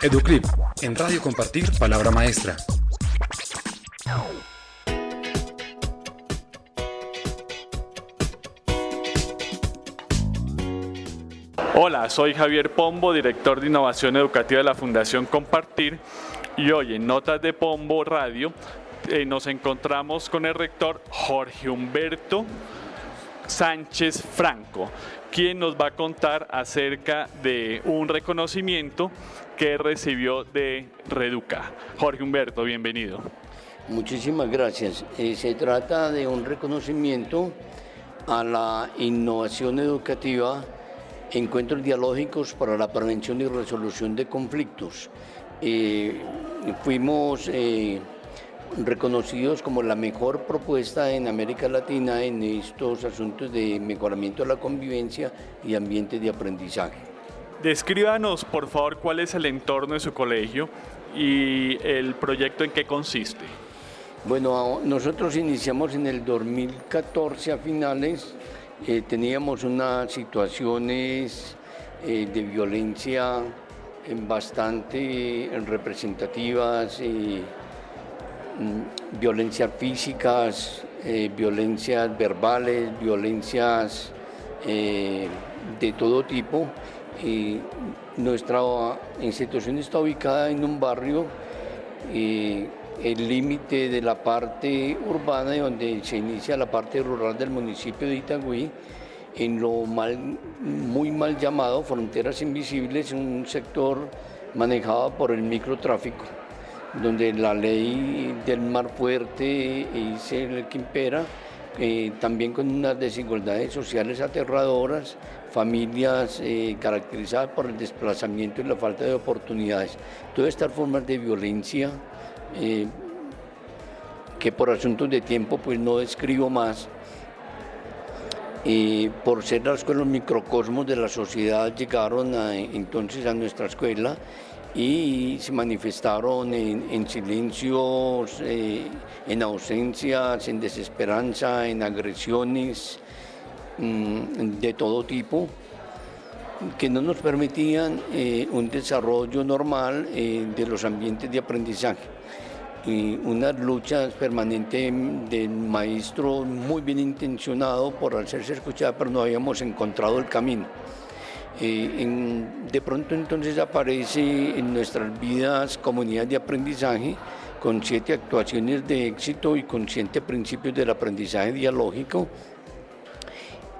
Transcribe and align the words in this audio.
Educlip, 0.00 0.44
en 0.80 0.94
Radio 0.94 1.20
Compartir, 1.20 1.64
Palabra 1.76 2.12
Maestra. 2.12 2.56
Hola, 11.74 12.08
soy 12.10 12.32
Javier 12.32 12.72
Pombo, 12.72 13.12
director 13.12 13.60
de 13.60 13.66
Innovación 13.66 14.16
Educativa 14.16 14.58
de 14.58 14.64
la 14.64 14.76
Fundación 14.76 15.26
Compartir, 15.26 15.98
y 16.56 16.70
hoy 16.70 16.94
en 16.94 17.04
Notas 17.04 17.42
de 17.42 17.52
Pombo 17.52 18.04
Radio 18.04 18.52
eh, 19.08 19.26
nos 19.26 19.48
encontramos 19.48 20.30
con 20.30 20.46
el 20.46 20.54
rector 20.54 21.02
Jorge 21.10 21.68
Humberto 21.68 22.46
Sánchez 23.48 24.22
Franco, 24.22 24.90
quien 25.32 25.58
nos 25.58 25.74
va 25.74 25.88
a 25.88 25.90
contar 25.90 26.46
acerca 26.52 27.28
de 27.42 27.82
un 27.84 28.06
reconocimiento 28.06 29.10
que 29.58 29.76
recibió 29.76 30.44
de 30.44 30.88
Reduca. 31.08 31.72
Jorge 31.98 32.22
Humberto, 32.22 32.62
bienvenido. 32.62 33.18
Muchísimas 33.88 34.48
gracias. 34.48 35.04
Eh, 35.18 35.34
se 35.34 35.56
trata 35.56 36.12
de 36.12 36.28
un 36.28 36.44
reconocimiento 36.44 37.52
a 38.28 38.44
la 38.44 38.88
innovación 38.98 39.80
educativa, 39.80 40.62
encuentros 41.32 41.82
dialógicos 41.82 42.54
para 42.54 42.78
la 42.78 42.92
prevención 42.92 43.40
y 43.40 43.46
resolución 43.46 44.14
de 44.14 44.28
conflictos. 44.28 45.10
Eh, 45.60 46.20
fuimos 46.84 47.50
eh, 47.52 47.98
reconocidos 48.84 49.60
como 49.60 49.82
la 49.82 49.96
mejor 49.96 50.42
propuesta 50.42 51.10
en 51.10 51.26
América 51.26 51.68
Latina 51.68 52.22
en 52.22 52.44
estos 52.44 53.04
asuntos 53.04 53.52
de 53.52 53.80
mejoramiento 53.80 54.44
de 54.44 54.50
la 54.50 54.56
convivencia 54.60 55.32
y 55.64 55.74
ambiente 55.74 56.20
de 56.20 56.30
aprendizaje. 56.30 57.07
Descríbanos, 57.62 58.44
por 58.44 58.68
favor, 58.68 58.98
cuál 58.98 59.18
es 59.18 59.34
el 59.34 59.44
entorno 59.44 59.94
de 59.94 60.00
su 60.00 60.14
colegio 60.14 60.68
y 61.16 61.76
el 61.84 62.14
proyecto 62.14 62.62
en 62.62 62.70
qué 62.70 62.84
consiste. 62.84 63.44
Bueno, 64.26 64.80
nosotros 64.84 65.36
iniciamos 65.36 65.92
en 65.96 66.06
el 66.06 66.24
2014 66.24 67.50
a 67.50 67.58
finales, 67.58 68.32
eh, 68.86 69.02
teníamos 69.08 69.64
unas 69.64 70.12
situaciones 70.12 71.56
eh, 72.06 72.28
de 72.32 72.42
violencia 72.42 73.38
eh, 74.06 74.14
bastante 74.16 75.50
representativas, 75.66 77.00
mm, 77.00 79.18
violencias 79.18 79.70
físicas, 79.76 80.84
violencias 81.36 82.16
verbales, 82.18 82.90
violencias 83.00 84.12
de 84.64 85.92
todo 85.96 86.24
tipo 86.24 86.68
nuestra 88.16 88.60
institución 89.20 89.78
está 89.78 89.98
ubicada 89.98 90.50
en 90.50 90.64
un 90.64 90.78
barrio, 90.78 91.26
el 92.12 93.28
límite 93.28 93.88
de 93.88 94.02
la 94.02 94.22
parte 94.22 94.96
urbana, 95.06 95.56
donde 95.56 96.00
se 96.02 96.16
inicia 96.16 96.56
la 96.56 96.66
parte 96.66 97.02
rural 97.02 97.38
del 97.38 97.50
municipio 97.50 98.08
de 98.08 98.16
Itagüí, 98.16 98.70
en 99.36 99.60
lo 99.60 99.84
muy 100.60 101.10
mal 101.12 101.38
llamado 101.38 101.82
Fronteras 101.82 102.42
Invisibles, 102.42 103.12
un 103.12 103.44
sector 103.46 104.08
manejado 104.54 105.10
por 105.10 105.30
el 105.30 105.42
microtráfico, 105.42 106.24
donde 107.02 107.32
la 107.34 107.54
ley 107.54 108.34
del 108.44 108.60
mar 108.60 108.88
fuerte 108.88 109.82
es 110.14 110.32
el 110.32 110.66
que 110.66 110.78
impera, 110.78 111.24
eh, 111.80 112.12
también 112.20 112.52
con 112.52 112.68
unas 112.68 112.98
desigualdades 112.98 113.72
sociales 113.72 114.20
aterradoras, 114.20 115.16
familias 115.50 116.40
eh, 116.42 116.76
caracterizadas 116.80 117.50
por 117.50 117.66
el 117.66 117.78
desplazamiento 117.78 118.60
y 118.60 118.64
la 118.64 118.76
falta 118.76 119.04
de 119.04 119.14
oportunidades. 119.14 119.96
Todas 120.34 120.48
estas 120.48 120.72
formas 120.72 121.06
de 121.06 121.18
violencia 121.18 121.90
eh, 122.60 122.86
que 124.38 124.52
por 124.52 124.70
asuntos 124.70 125.08
de 125.08 125.20
tiempo 125.20 125.58
pues 125.58 125.78
no 125.78 125.98
describo 125.98 126.50
más, 126.50 126.88
eh, 128.64 129.10
por 129.24 129.44
ser 129.44 129.64
las 129.64 129.86
los 129.88 130.06
microcosmos 130.06 130.84
de 130.86 130.96
la 130.96 131.08
sociedad 131.08 131.74
llegaron 131.74 132.34
entonces 132.34 133.24
a 133.24 133.32
nuestra 133.32 133.66
escuela 133.66 134.16
y 134.78 135.38
se 135.40 135.52
manifestaron 135.52 136.54
en, 136.54 137.06
silencios, 137.06 138.40
en 138.40 139.42
ausencias, 139.42 140.48
en 140.48 140.60
desesperanza, 140.60 141.68
en 141.68 141.82
agresiones, 141.82 143.00
Mm, 143.78 144.58
de 144.60 144.74
todo 144.74 145.04
tipo 145.04 145.48
que 146.76 146.90
no 146.90 147.00
nos 147.00 147.18
permitían 147.18 148.00
eh, 148.12 148.48
un 148.50 148.68
desarrollo 148.68 149.44
normal 149.44 150.08
eh, 150.12 150.48
de 150.56 150.66
los 150.66 150.84
ambientes 150.84 151.30
de 151.30 151.38
aprendizaje. 151.38 152.02
Y 152.86 153.14
unas 153.14 153.56
luchas 153.60 154.12
permanentes 154.14 154.92
del 155.30 155.50
maestro 155.50 156.44
muy 156.44 156.82
bien 156.82 156.98
intencionado 156.98 157.92
por 157.92 158.16
hacerse 158.16 158.54
escuchar, 158.54 158.96
pero 158.98 159.10
no 159.10 159.20
habíamos 159.22 159.60
encontrado 159.62 160.18
el 160.18 160.26
camino. 160.26 160.66
Eh, 161.60 162.44
de 162.70 162.80
pronto 162.80 163.16
entonces 163.16 163.58
aparece 163.58 164.58
en 164.58 164.72
nuestras 164.72 165.18
vidas 165.18 165.76
comunidad 165.76 166.26
de 166.26 166.36
aprendizaje 166.36 167.16
con 167.60 167.82
siete 167.82 168.12
actuaciones 168.12 168.86
de 168.86 169.08
éxito 169.08 169.56
y 169.56 169.64
con 169.64 169.88
siete 169.88 170.20
principios 170.20 170.74
del 170.74 170.90
aprendizaje 170.90 171.52
dialógico. 171.52 172.28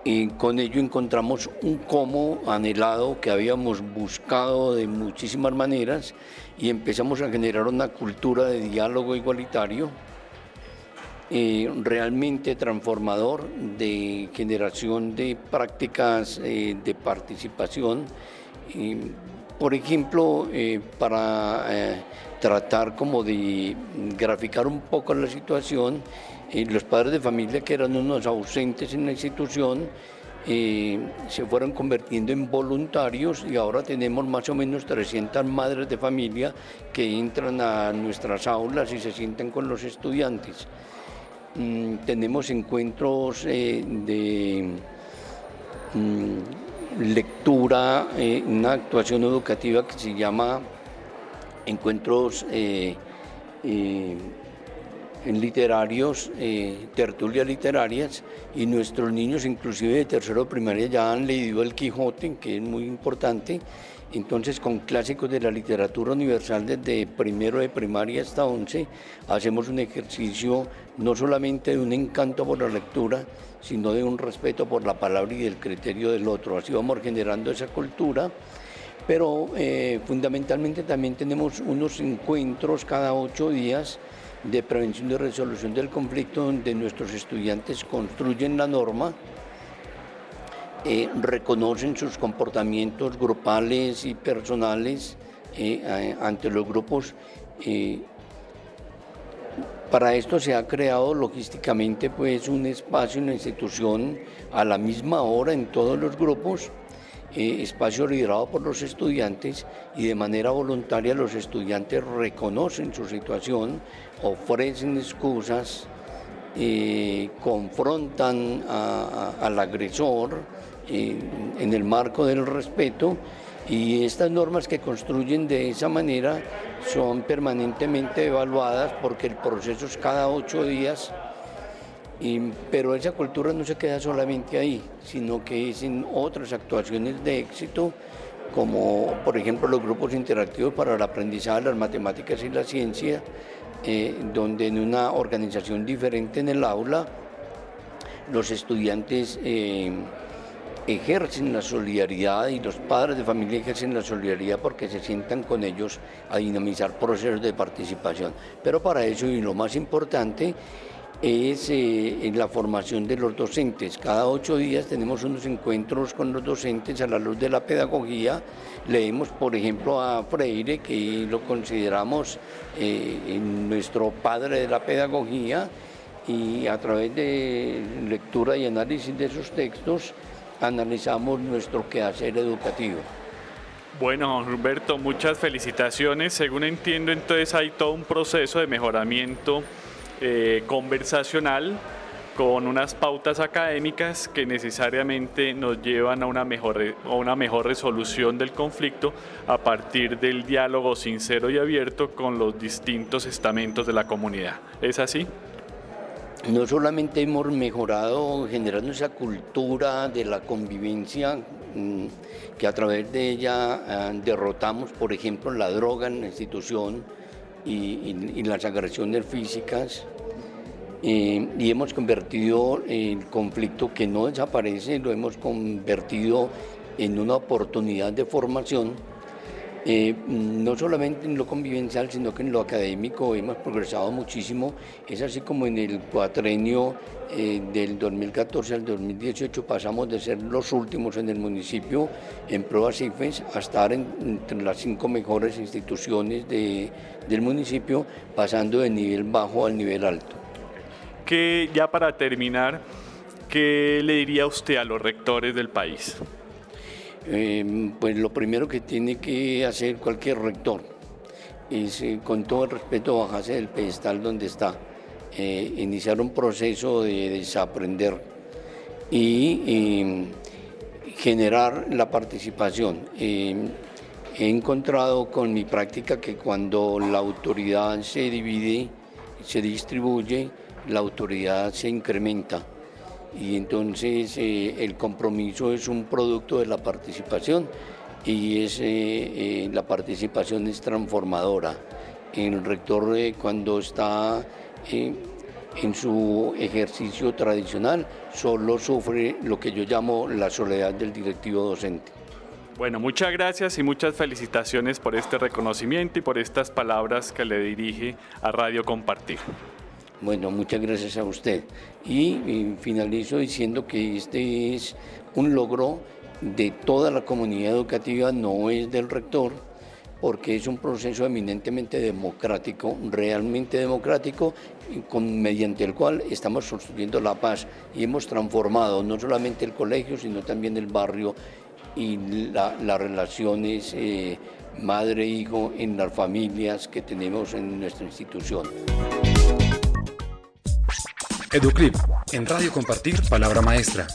Y 0.04 0.28
con 0.30 0.58
ello 0.58 0.80
encontramos 0.80 1.48
un 1.62 1.78
cómo 1.78 2.40
anhelado 2.48 3.20
que 3.20 3.30
habíamos 3.30 3.80
buscado 3.80 4.74
de 4.74 4.86
muchísimas 4.86 5.52
maneras 5.52 6.14
y 6.58 6.70
empezamos 6.70 7.20
a 7.20 7.30
generar 7.30 7.68
una 7.68 7.88
cultura 7.88 8.44
de 8.44 8.60
diálogo 8.60 9.14
igualitario 9.14 9.90
eh, 11.30 11.70
realmente 11.82 12.56
transformador 12.56 13.46
de 13.76 14.30
generación 14.32 15.14
de 15.14 15.36
prácticas 15.36 16.40
eh, 16.42 16.74
de 16.82 16.94
participación. 16.94 18.06
por 19.58 19.74
ejemplo, 19.74 20.48
eh, 20.50 20.80
para 20.98 21.66
tratar 22.40 22.96
como 22.96 23.22
de 23.22 23.76
graficar 24.16 24.66
un 24.66 24.80
poco 24.80 25.12
la 25.12 25.26
situación, 25.26 26.02
los 26.70 26.84
padres 26.84 27.12
de 27.12 27.20
familia 27.20 27.60
que 27.60 27.74
eran 27.74 27.94
unos 27.94 28.26
ausentes 28.26 28.94
en 28.94 29.04
la 29.04 29.12
institución 29.12 29.86
se 30.46 31.44
fueron 31.50 31.72
convirtiendo 31.72 32.32
en 32.32 32.50
voluntarios 32.50 33.44
y 33.50 33.56
ahora 33.56 33.82
tenemos 33.82 34.24
más 34.26 34.48
o 34.48 34.54
menos 34.54 34.86
300 34.86 35.44
madres 35.44 35.88
de 35.90 35.98
familia 35.98 36.54
que 36.90 37.04
entran 37.18 37.60
a 37.60 37.92
nuestras 37.92 38.46
aulas 38.46 38.92
y 38.92 38.98
se 38.98 39.12
sientan 39.12 39.50
con 39.50 39.68
los 39.68 39.84
estudiantes. 39.84 40.66
Mm, 41.58 41.96
tenemos 42.06 42.50
encuentros 42.50 43.44
eh, 43.44 43.84
de 43.84 44.76
mm, 45.92 47.02
lectura, 47.02 48.06
eh, 48.16 48.44
una 48.46 48.74
actuación 48.74 49.24
educativa 49.24 49.84
que 49.84 49.98
se 49.98 50.14
llama 50.14 50.60
encuentros 51.66 52.46
en 52.48 52.96
literarios, 55.36 56.30
eh, 56.38 56.88
tertulias 56.94 57.46
literarias, 57.46 58.22
y 58.54 58.66
nuestros 58.66 59.12
niños, 59.12 59.44
inclusive 59.44 59.94
de 59.94 60.04
tercero 60.04 60.48
primaria, 60.48 60.86
ya 60.86 61.12
han 61.12 61.26
leído 61.26 61.62
El 61.62 61.74
Quijote, 61.74 62.36
que 62.40 62.56
es 62.56 62.62
muy 62.62 62.84
importante. 62.84 63.60
Entonces, 64.12 64.58
con 64.58 64.78
clásicos 64.80 65.30
de 65.30 65.40
la 65.40 65.50
literatura 65.50 66.12
universal 66.12 66.64
desde 66.64 67.06
primero 67.06 67.58
de 67.58 67.68
primaria 67.68 68.22
hasta 68.22 68.46
once, 68.46 68.86
hacemos 69.28 69.68
un 69.68 69.80
ejercicio 69.80 70.66
no 70.96 71.14
solamente 71.14 71.72
de 71.72 71.78
un 71.78 71.92
encanto 71.92 72.46
por 72.46 72.58
la 72.58 72.68
lectura, 72.68 73.22
sino 73.60 73.92
de 73.92 74.02
un 74.02 74.16
respeto 74.16 74.66
por 74.66 74.86
la 74.86 74.98
palabra 74.98 75.34
y 75.34 75.44
el 75.44 75.56
criterio 75.56 76.10
del 76.10 76.26
otro. 76.26 76.56
Así 76.56 76.72
vamos 76.72 77.00
generando 77.02 77.50
esa 77.50 77.66
cultura 77.66 78.30
pero 79.06 79.48
eh, 79.56 80.00
fundamentalmente 80.04 80.82
también 80.82 81.14
tenemos 81.14 81.60
unos 81.60 81.98
encuentros 81.98 82.84
cada 82.84 83.14
ocho 83.14 83.48
días 83.48 83.98
de 84.44 84.62
prevención 84.62 85.10
y 85.10 85.16
resolución 85.16 85.74
del 85.74 85.88
conflicto 85.88 86.44
donde 86.44 86.74
nuestros 86.74 87.12
estudiantes 87.12 87.84
construyen 87.84 88.56
la 88.56 88.66
norma, 88.66 89.12
eh, 90.84 91.08
reconocen 91.20 91.96
sus 91.96 92.16
comportamientos 92.18 93.18
grupales 93.18 94.04
y 94.04 94.14
personales 94.14 95.16
eh, 95.56 96.16
ante 96.20 96.50
los 96.50 96.66
grupos. 96.66 97.14
Eh, 97.64 98.00
para 99.90 100.14
esto 100.14 100.38
se 100.38 100.54
ha 100.54 100.66
creado 100.66 101.14
logísticamente 101.14 102.10
pues, 102.10 102.48
un 102.48 102.66
espacio, 102.66 103.20
una 103.22 103.32
institución 103.32 104.18
a 104.52 104.64
la 104.64 104.78
misma 104.78 105.22
hora 105.22 105.52
en 105.52 105.66
todos 105.66 105.98
los 105.98 106.16
grupos 106.16 106.70
eh, 107.34 107.62
espacio 107.62 108.06
liderado 108.06 108.46
por 108.46 108.62
los 108.62 108.82
estudiantes 108.82 109.66
y 109.96 110.06
de 110.06 110.14
manera 110.14 110.50
voluntaria 110.50 111.14
los 111.14 111.34
estudiantes 111.34 112.02
reconocen 112.04 112.94
su 112.94 113.06
situación, 113.06 113.80
ofrecen 114.22 114.96
excusas, 114.96 115.86
eh, 116.56 117.30
confrontan 117.42 118.64
al 118.68 119.58
agresor 119.58 120.40
eh, 120.88 121.18
en 121.58 121.74
el 121.74 121.84
marco 121.84 122.24
del 122.24 122.46
respeto 122.46 123.16
Y 123.68 124.04
estas 124.04 124.30
normas 124.30 124.66
que 124.66 124.78
construyen 124.78 125.46
de 125.46 125.68
esa 125.68 125.90
manera 125.90 126.40
son 126.86 127.20
permanentemente 127.20 128.26
evaluadas 128.26 128.94
porque 129.02 129.26
el 129.26 129.36
proceso 129.36 129.84
es 129.84 129.98
cada 129.98 130.28
ocho 130.28 130.64
días, 130.64 131.12
pero 132.70 132.94
esa 132.94 133.12
cultura 133.12 133.52
no 133.52 133.64
se 133.64 133.76
queda 133.76 134.00
solamente 134.00 134.58
ahí, 134.58 134.82
sino 135.04 135.44
que 135.44 135.70
es 135.70 135.82
en 135.82 136.04
otras 136.12 136.52
actuaciones 136.52 137.22
de 137.22 137.38
éxito, 137.38 137.92
como 138.54 139.14
por 139.24 139.36
ejemplo 139.36 139.68
los 139.68 139.82
grupos 139.82 140.14
interactivos 140.14 140.74
para 140.74 140.94
el 140.94 141.02
aprendizaje 141.02 141.60
de 141.60 141.70
las 141.70 141.76
matemáticas 141.76 142.42
y 142.42 142.48
la 142.48 142.64
ciencia, 142.64 143.22
eh, 143.84 144.14
donde 144.34 144.66
en 144.66 144.78
una 144.78 145.12
organización 145.12 145.86
diferente 145.86 146.40
en 146.40 146.48
el 146.48 146.64
aula 146.64 147.06
los 148.32 148.50
estudiantes 148.50 149.38
eh, 149.44 149.92
ejercen 150.88 151.52
la 151.52 151.62
solidaridad 151.62 152.48
y 152.48 152.60
los 152.60 152.76
padres 152.76 153.16
de 153.16 153.24
familia 153.24 153.60
ejercen 153.60 153.94
la 153.94 154.02
solidaridad 154.02 154.58
porque 154.58 154.88
se 154.88 155.00
sientan 155.00 155.42
con 155.42 155.62
ellos 155.62 156.00
a 156.30 156.38
dinamizar 156.38 156.98
procesos 156.98 157.42
de 157.42 157.52
participación. 157.52 158.32
Pero 158.62 158.82
para 158.82 159.04
eso, 159.04 159.26
y 159.26 159.40
lo 159.40 159.54
más 159.54 159.76
importante, 159.76 160.54
es 161.20 161.70
eh, 161.70 162.26
en 162.26 162.38
la 162.38 162.48
formación 162.48 163.06
de 163.06 163.16
los 163.16 163.36
docentes. 163.36 163.98
Cada 163.98 164.28
ocho 164.28 164.56
días 164.56 164.86
tenemos 164.86 165.24
unos 165.24 165.44
encuentros 165.46 166.14
con 166.14 166.32
los 166.32 166.44
docentes 166.44 167.00
a 167.00 167.06
la 167.06 167.18
luz 167.18 167.38
de 167.38 167.48
la 167.48 167.60
pedagogía. 167.60 168.42
Leemos, 168.86 169.28
por 169.28 169.54
ejemplo, 169.56 170.00
a 170.00 170.22
Freire, 170.24 170.78
que 170.78 171.26
lo 171.28 171.40
consideramos 171.40 172.38
eh, 172.78 173.40
nuestro 173.42 174.10
padre 174.10 174.60
de 174.60 174.68
la 174.68 174.80
pedagogía, 174.80 175.68
y 176.28 176.66
a 176.66 176.78
través 176.78 177.14
de 177.14 177.82
lectura 178.06 178.56
y 178.56 178.66
análisis 178.66 179.16
de 179.16 179.24
esos 179.24 179.50
textos 179.50 180.12
analizamos 180.60 181.40
nuestro 181.40 181.88
quehacer 181.88 182.36
educativo. 182.36 182.98
Bueno, 183.98 184.38
Humberto, 184.38 184.98
muchas 184.98 185.38
felicitaciones. 185.38 186.34
Según 186.34 186.64
entiendo, 186.64 187.10
entonces 187.10 187.54
hay 187.54 187.70
todo 187.70 187.92
un 187.92 188.04
proceso 188.04 188.60
de 188.60 188.66
mejoramiento 188.66 189.62
eh, 190.20 190.64
conversacional 190.66 191.78
con 192.36 192.68
unas 192.68 192.94
pautas 192.94 193.40
académicas 193.40 194.28
que 194.28 194.46
necesariamente 194.46 195.52
nos 195.54 195.82
llevan 195.82 196.22
a 196.22 196.26
una, 196.26 196.44
mejor, 196.44 196.94
a 197.04 197.14
una 197.14 197.34
mejor 197.34 197.66
resolución 197.66 198.38
del 198.38 198.52
conflicto 198.52 199.12
a 199.48 199.58
partir 199.58 200.18
del 200.20 200.44
diálogo 200.44 200.94
sincero 200.94 201.50
y 201.50 201.58
abierto 201.58 202.14
con 202.14 202.38
los 202.38 202.58
distintos 202.58 203.26
estamentos 203.26 203.86
de 203.86 203.92
la 203.92 204.06
comunidad. 204.06 204.60
¿Es 204.80 205.00
así? 205.00 205.26
no 206.46 206.66
solamente 206.66 207.20
hemos 207.20 207.46
mejorado 207.46 208.46
generando 208.48 208.92
esa 208.92 209.10
cultura 209.10 210.08
de 210.08 210.24
la 210.24 210.40
convivencia, 210.40 211.36
mm, 211.74 212.06
que 212.56 212.66
a 212.66 212.72
través 212.72 213.12
de 213.12 213.30
ella 213.30 213.74
ah, 213.86 214.12
derrotamos, 214.14 214.90
por 214.92 215.12
ejemplo, 215.12 215.50
la 215.50 215.70
droga 215.70 216.06
en 216.06 216.20
la 216.20 216.26
institución 216.28 217.04
y, 217.68 218.42
las 218.44 218.64
agresiones 218.64 219.26
físicas, 219.26 220.04
eh, 221.02 221.46
y 221.58 221.70
hemos 221.70 221.94
convertido 221.94 222.82
el 222.88 223.26
conflicto 223.26 223.92
que 223.92 224.06
no 224.06 224.26
desaparece, 224.26 224.98
lo 224.98 225.12
hemos 225.12 225.36
convertido 225.36 226.48
en 226.96 227.18
una 227.18 227.36
oportunidad 227.36 228.12
de 228.12 228.24
formación 228.24 228.94
eh, 229.84 230.14
no 230.28 230.76
solamente 230.76 231.26
en 231.26 231.36
lo 231.36 231.46
convivencial, 231.46 232.10
sino 232.10 232.34
que 232.34 232.42
en 232.42 232.52
lo 232.52 232.60
académico 232.60 233.34
hemos 233.34 233.56
progresado 233.56 234.10
muchísimo. 234.10 234.74
Es 235.06 235.22
así 235.22 235.40
como 235.40 235.66
en 235.66 235.78
el 235.78 236.00
cuatrenio 236.00 236.94
eh, 237.30 237.60
del 237.72 237.98
2014 237.98 238.74
al 238.74 238.84
2018 238.84 239.66
pasamos 239.66 240.08
de 240.08 240.18
ser 240.18 240.42
los 240.42 240.72
últimos 240.72 241.16
en 241.18 241.28
el 241.28 241.38
municipio 241.38 242.08
en 242.48 242.62
pruebas 242.64 243.00
IFES 243.00 243.42
a 243.54 243.58
estar 243.58 243.92
entre 243.92 244.62
las 244.62 244.78
cinco 244.78 245.08
mejores 245.08 245.58
instituciones 245.58 246.48
del 246.48 247.42
municipio, 247.42 248.06
pasando 248.34 248.80
de 248.80 248.90
nivel 248.90 249.24
bajo 249.24 249.66
al 249.66 249.76
nivel 249.76 250.04
alto. 250.04 250.36
Que 251.24 251.68
ya 251.74 251.90
para 251.90 252.16
terminar, 252.16 252.80
¿qué 253.48 254.00
le 254.02 254.14
diría 254.14 254.46
usted 254.46 254.76
a 254.76 254.84
los 254.84 255.00
rectores 255.00 255.54
del 255.54 255.68
país? 255.68 256.16
Em, 257.30 257.90
pues 257.92 258.16
lo 258.16 258.32
primero 258.32 258.66
que 258.66 258.80
tiene 258.80 259.16
que 259.16 259.66
hacer 259.66 259.96
cualquier 259.96 260.38
rector 260.38 260.80
es, 261.68 262.00
eh, 262.00 262.20
con 262.24 262.44
todo 262.44 262.64
el 262.64 262.70
respeto, 262.70 263.18
bajarse 263.18 263.52
del 263.54 263.68
pedestal 263.68 264.22
donde 264.22 264.46
está, 264.46 264.74
eh, 265.36 265.74
iniciar 265.76 266.22
un 266.22 266.30
proceso 266.30 267.02
de 267.02 267.28
desaprender 267.28 268.18
y 269.10 269.62
em, 269.66 270.26
generar 271.16 271.88
la 271.90 272.10
participación. 272.10 273.10
Em, 273.18 273.68
he 274.38 274.48
encontrado 274.48 275.30
con 275.30 275.52
mi 275.52 275.64
práctica 275.64 276.18
que 276.18 276.36
cuando 276.36 276.98
la 276.98 277.18
autoridad 277.18 278.00
se 278.00 278.30
divide, 278.30 278.88
se 279.44 279.60
distribuye, 279.60 280.48
la 280.88 281.00
autoridad 281.00 281.74
se 281.74 281.90
incrementa 281.90 282.64
y 283.38 283.56
entonces 283.56 284.36
eh, 284.38 284.76
el 284.78 284.96
compromiso 284.96 285.72
es 285.72 285.88
un 285.88 286.04
producto 286.04 286.58
de 286.58 286.66
la 286.66 286.78
participación 286.78 287.68
y 288.24 288.64
es, 288.64 288.80
eh, 288.80 288.84
eh, 288.84 289.70
la 289.72 289.86
participación 289.86 290.66
es 290.66 290.80
transformadora. 290.80 291.76
El 292.32 292.64
rector 292.64 293.16
cuando 293.40 293.78
está 293.78 294.46
en 294.90 295.94
su 295.94 296.54
ejercicio 296.58 297.34
tradicional 297.34 298.06
solo 298.32 298.78
sufre 298.78 299.36
lo 299.42 299.58
que 299.58 299.72
yo 299.72 299.84
llamo 299.84 300.28
la 300.28 300.50
soledad 300.50 300.94
del 300.94 301.12
directivo 301.12 301.62
docente. 301.62 302.12
Bueno, 302.76 303.00
muchas 303.00 303.32
gracias 303.32 303.76
y 303.78 303.82
muchas 303.82 304.14
felicitaciones 304.14 305.00
por 305.00 305.16
este 305.16 305.36
reconocimiento 305.36 306.20
y 306.20 306.22
por 306.22 306.38
estas 306.38 306.70
palabras 306.70 307.32
que 307.32 307.44
le 307.44 307.58
dirige 307.58 308.14
a 308.40 308.52
Radio 308.52 308.84
Compartir. 308.84 309.38
Bueno, 310.20 310.50
muchas 310.50 310.80
gracias 310.80 311.16
a 311.16 311.22
usted. 311.22 311.62
Y, 312.04 312.74
finalizo 312.80 313.38
diciendo 313.38 313.86
que 313.86 314.16
este 314.16 314.74
es 314.74 314.96
un 315.36 315.54
logro 315.54 316.00
de 316.40 316.72
toda 316.72 317.10
la 317.10 317.24
comunidad 317.24 317.72
educativa, 317.72 318.32
no 318.32 318.68
es 318.70 318.90
del 318.90 319.08
rector, 319.08 319.52
porque 320.20 320.56
es 320.56 320.66
un 320.66 320.78
proceso 320.78 321.24
eminentemente 321.24 322.00
democrático, 322.00 322.96
realmente 323.10 323.78
democrático, 323.78 324.54
con, 325.08 325.40
mediante 325.40 325.84
el 325.84 325.94
cual 325.94 326.24
estamos 326.28 326.68
construyendo 326.68 327.20
la 327.20 327.34
paz 327.36 327.68
y 327.94 328.02
hemos 328.02 328.26
transformado 328.26 329.04
no 329.04 329.20
solamente 329.20 329.64
el 329.64 329.72
colegio, 329.72 330.16
sino 330.16 330.42
también 330.42 330.76
el 330.76 330.86
barrio 330.86 331.36
y 331.94 332.16
las 332.52 332.98
relaciones 332.98 333.94
eh, 333.94 334.36
madre-hijo 334.80 335.72
en 335.78 335.96
las 335.96 336.12
familias 336.12 336.88
que 336.88 337.02
tenemos 337.02 337.54
en 337.54 337.78
nuestra 337.78 338.06
institución. 338.06 338.66
Educlip, 341.52 341.96
en 342.32 342.46
Radio 342.46 342.70
Compartir, 342.70 343.16
Palabra 343.28 343.62
Maestra. 343.62 344.06